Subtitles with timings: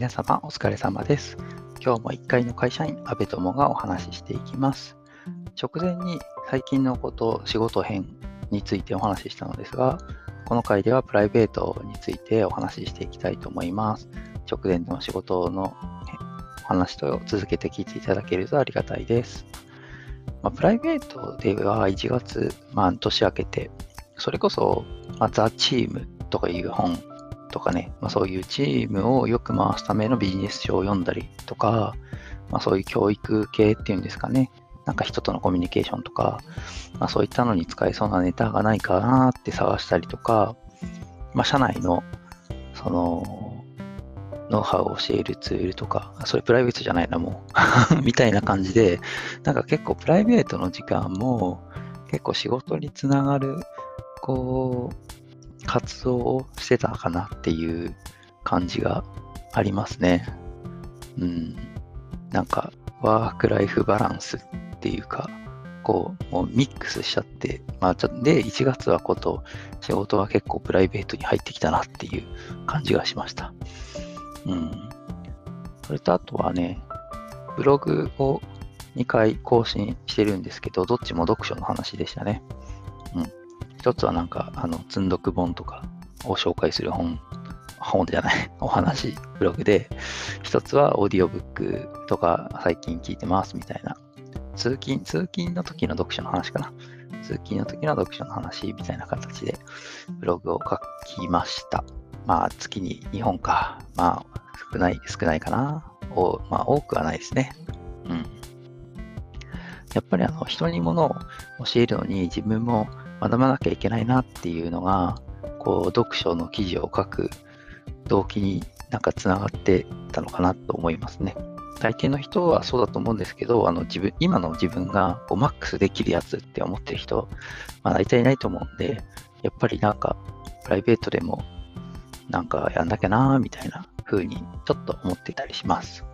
[0.00, 1.36] 皆様お疲れ様です。
[1.84, 4.96] 今日も1階の会社員、安部友がお話ししていきます。
[5.62, 6.18] 直前に
[6.48, 8.06] 最近のこと、仕事編
[8.50, 9.98] についてお話ししたのですが、
[10.46, 14.08] この回ではプライベートについてお話ししていきたいと思います。
[14.50, 15.76] 直前の仕事の
[16.64, 19.44] お話と続けて聞いていただけるとありがたいです。
[20.42, 23.70] まあ、プライベートでは1月、まあ、年明けて、
[24.16, 24.82] それこそ、
[25.18, 26.98] まあ、ザ・チームとかいう本
[27.50, 31.94] とかね、まあ、そういうチームをよく回すためのビジネス書を読んだりとか、
[32.50, 34.50] まあ、そういう教育系っていうんですかね、
[34.86, 36.40] なんか人とのコミュニケーションとか、
[36.98, 40.56] まあ、そういったのに使えそうなネタがないかなって探したりとか、
[41.34, 42.02] まあ、社内の
[42.74, 43.64] その
[44.50, 47.44] ノウハウを教えるツールとか、それプライベートじゃないな、も
[47.92, 48.02] う。
[48.02, 49.00] みたいな感じで、
[49.44, 51.62] なんか結構プライベートの時間も
[52.10, 53.60] 結構仕事につながる、
[54.22, 55.19] こう、
[55.66, 57.94] 活動をしてたかなっていう
[58.44, 59.04] 感じが
[59.52, 60.26] ありますね。
[61.18, 61.56] うん。
[62.30, 62.72] なんか、
[63.02, 64.40] ワークライフバランスっ
[64.80, 65.28] ていうか、
[65.82, 69.42] こう、もうミックスしちゃって、まあ、ちょで、1月はこと、
[69.80, 72.24] 仕事は結構プライベートに入ってきたなっていう
[72.66, 73.52] 感じがしました。
[74.46, 74.88] うん。
[75.86, 76.78] それとあとはね、
[77.56, 78.40] ブログを
[78.96, 82.42] 2回更新してるんですけど、どっちも読書の話でしたね。
[83.14, 83.39] うん。
[83.80, 85.82] 一つはなんか、あの、積んどく本とか
[86.26, 87.18] を紹介する本、
[87.78, 89.88] 本じゃない、 お話、ブログで、
[90.42, 93.96] 一つはオーディオブックとか最近聞いてますみたいな、
[94.54, 96.72] 通勤、通勤の時の読書の話かな。
[97.22, 99.58] 通勤の時の読書の話みたいな形で
[100.18, 101.82] ブログを書きました。
[102.26, 103.78] まあ、月に2本か。
[103.96, 104.40] まあ、
[104.72, 105.84] 少ない、少ないかな。
[106.14, 107.52] おまあ、多くはないですね。
[108.04, 108.26] うん。
[109.94, 111.14] やっぱりあの、人にものを
[111.64, 112.88] 教えるのに自分も
[113.20, 115.16] 学ばなきゃいけないなっていうのが、
[115.58, 117.30] こう、読書の記事を書く
[118.08, 121.34] 動機になんかつながってたのかなと思いますね。
[121.80, 127.28] 大抵の人はそうだと思うんですけど、あの自分今の自分がこうマックスできるやつって思ってる人、
[127.82, 129.02] まあ大体いないと思うんで、
[129.42, 130.16] やっぱりなんか
[130.64, 131.42] プライベートでも
[132.28, 134.36] なんかやんなきゃなーみたいな風に
[134.66, 136.04] ちょっと思っていたりします。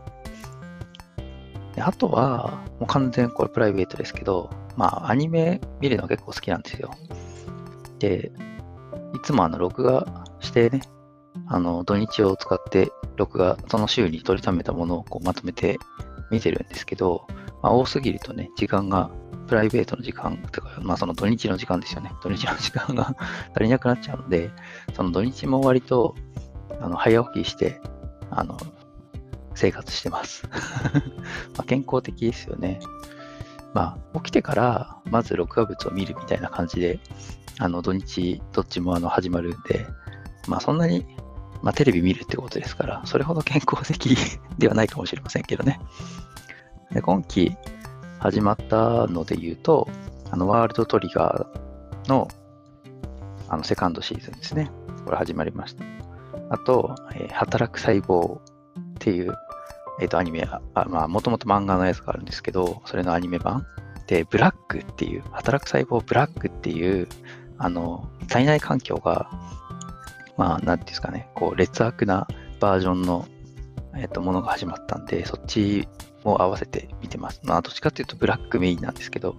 [1.76, 6.90] であとは、もう完全これプライベートですけど、まあアニメ見るの結構好きなんですよ。
[7.98, 8.32] で、
[9.14, 10.80] いつもあの録画してね、
[11.46, 15.78] あの土日を使って録画、その週に取りためたものをこうまとめて
[16.30, 17.26] 見てるんですけど、
[17.62, 19.10] まあ、多すぎるとね、時間が、
[19.46, 22.10] プライベートの時間とか、まあその土日の時間ですよね。
[22.22, 23.14] 土日の時間が
[23.54, 24.50] 足りなくなっちゃうので、
[24.94, 26.16] その土日も割と
[26.80, 27.80] あの早起きして、
[28.30, 28.56] あの、
[29.56, 30.48] 生活してます。
[31.58, 32.80] ま健康的ですよね。
[33.74, 37.00] まあ、起きてから、まず録画物を見るみたいな感じで、
[37.58, 39.86] あの、土日、どっちもあの始まるんで、
[40.46, 41.06] まあそんなに
[41.62, 44.16] まあ、テレビ見るってことですから、それほど健康的
[44.58, 45.80] ではないかもしれませんけどね。
[46.92, 47.56] で今期
[48.20, 49.88] 始まったので言うと、
[50.30, 52.28] あのワールドトリガーの
[53.48, 54.70] あのセカンドシーズンですね。
[55.04, 55.84] これ始まりました。
[56.50, 58.42] あと、えー働く細胞っ
[58.98, 59.34] ていう、
[60.00, 63.66] えーとアニメ、あまあ、もともと漫画のやつがあるんですけど、それのアニメ版。
[64.06, 67.08] で、ブラックっていう、働く細胞ブラックっていう、
[67.58, 69.28] あの、体内環境が
[70.36, 72.26] まあ、なんていうんですかね、こう、劣悪な
[72.60, 73.26] バージョンの、
[73.96, 75.88] えっとものが始まったんで、そっち
[76.24, 77.40] も合わせて見てます。
[77.44, 79.36] まあ、どっちかっていうとブラックメインなんですけど、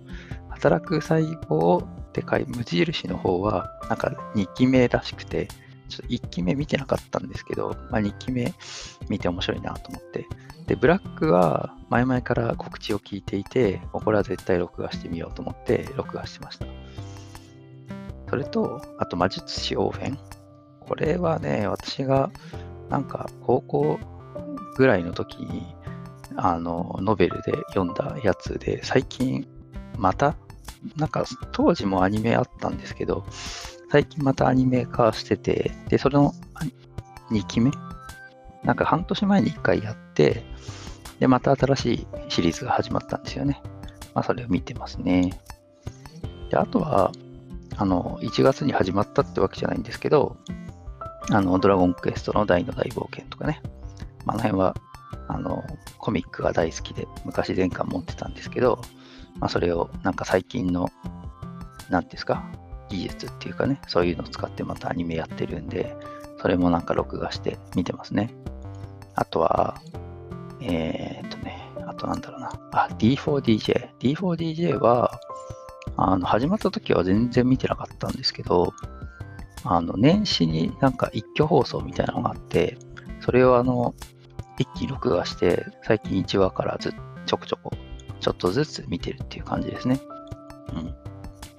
[0.49, 5.47] 働く細胞って書い無印の方は、なんか2期目らしくて、
[5.87, 8.53] ちょっと1期目見てなかったんですけど、まあ、2期目
[9.09, 10.27] 見て面白いなと思って。
[10.67, 16.65] で、ブラックは前々から告知を聞いていて、これは絶対録画してみようと思って録画してました。
[18.29, 20.19] それと、あと魔術師オーフェン。
[20.81, 22.31] これはね、私が
[22.89, 23.99] なんか高校
[24.75, 25.75] ぐらいの時に
[26.35, 29.47] あのノベルで読んだやつで、最近
[29.97, 30.35] また、
[30.95, 33.25] なんか当時もアニメあったんですけど、
[33.89, 36.33] 最近またアニメ化してて、で、それの
[37.31, 37.71] 2期目？
[38.63, 40.43] なんか半年前に1回やって、
[41.19, 43.61] で、また新しいシリーズが始まったんですよね。
[44.13, 45.31] まあ、それを見てますね。
[46.49, 47.11] で、あとは、
[47.75, 50.37] あの、1月に始まったってわけじゃないんですけど、
[51.29, 53.61] あの、ドラゴンクエストの大の大冒険とかね。
[54.25, 54.75] まあ、あの辺は、
[55.27, 55.63] あの、
[55.97, 58.81] コミックが大好きで、昔全巻持ってたんですけど、
[59.39, 60.89] まあ、それをなんか最近の、
[61.89, 62.43] なんですか、
[62.89, 65.95] 技術っていうかね、そういうのを使ってまたアニメやってるんで、
[66.41, 68.33] それもなんか録画して見てますね。
[69.15, 69.81] あとは、
[70.61, 72.51] えー、っとね、あとなんだろうな。
[72.71, 73.89] あ、D4DJ。
[73.99, 75.19] D4DJ は、
[75.95, 78.73] あの、始まった時は全然見てなかったんですけど、
[79.63, 82.77] あの、年始になんか一挙放送みたいなのがあって、
[83.19, 83.95] それをあの、
[84.59, 86.93] 一気に録画して、最近1話からず
[87.25, 87.71] ちょこちょこ、
[88.19, 89.99] ちょっとずつ見てるっていう感じですね。
[90.73, 91.06] うん。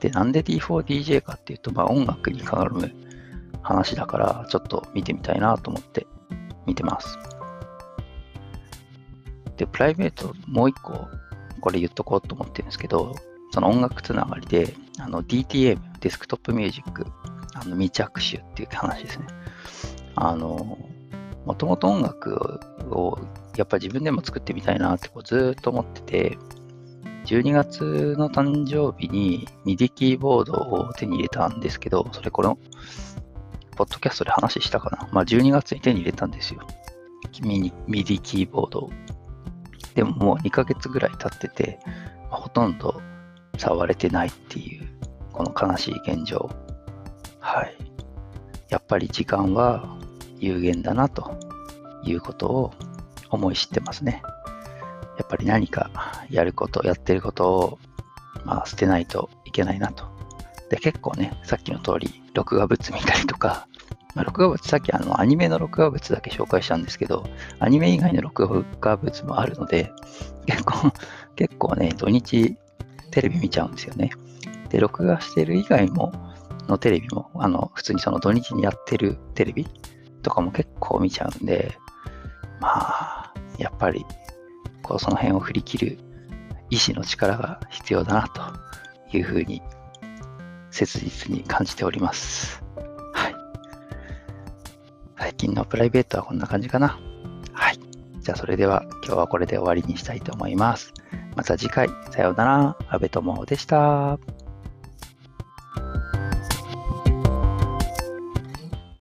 [0.01, 2.91] で、なんで D4DJ かっていうと、まあ音楽に絡む
[3.63, 6.07] 話だから、ちょっと見てみたいなと思って
[6.67, 7.19] 見てます。
[9.57, 11.09] で、プライベートもう一個、
[11.61, 13.15] これ言っとこうと思ってるんですけど、
[13.51, 17.07] その音楽つながりで、あの DTM、デスクトップミュージック、
[17.55, 19.27] あの未着手っていう話ですね。
[20.15, 20.79] あの、
[21.45, 22.61] もともと音楽
[22.91, 23.19] を
[23.57, 26.39] やっぱ自分でも作ってみたいなってこうずっと思ってて、
[27.29, 32.59] 12月の誕生日にミディキーボードを手に入れたんですけど、それこの、
[33.77, 35.09] ポッドキャストで話したかな。
[35.13, 36.67] まあ12月に手に入れたんですよ。
[37.43, 38.89] ミミディキーボード。
[39.95, 41.79] でももう2ヶ月ぐらい経ってて、
[42.31, 43.03] ほとんど
[43.59, 44.89] 触れてないっていう、
[45.31, 46.49] この悲しい現状。
[47.41, 47.77] はい。
[48.71, 49.99] やっぱり時間は
[50.39, 51.39] 有限だなと
[52.05, 52.73] いうことを
[53.29, 54.23] 思い知ってますね。
[55.29, 55.91] やっぱり何か
[56.31, 57.79] やること、やってることを、
[58.47, 60.05] まあ、捨てないといけないなと。
[60.71, 63.69] で、結構ね、さっきの通り、録画物見たりとか、
[64.15, 67.29] まあ、録画物、さっきあのアニメの録画物だけ紹介したんですけど、
[67.59, 69.93] アニメ以外の録画物もあるので、
[70.47, 70.93] 結構、
[71.37, 72.57] 結構ね、土日
[73.11, 74.11] テレビ見ちゃうんですよね。
[74.71, 76.11] で、録画してる以外も、
[76.69, 79.67] のテレビも、あの、普通にその土日にやってるテレビ
[80.23, 81.77] とかも結構見ちゃうんで、
[82.61, 84.07] まあ、やっぱり、
[84.89, 85.99] こう、その辺を振り切る
[86.71, 89.63] 意志の力が必要だなというふうに、
[90.71, 92.65] 切実に感じております。
[93.13, 93.35] はい。
[95.19, 96.99] 最近のプライベートはこんな感じかな。
[97.53, 97.79] はい。
[98.21, 100.95] じゃあ、それでは今日はこれで終わりにしたいと思います。
[101.37, 102.77] また次回、さようなら。
[102.89, 104.38] 安部智でした。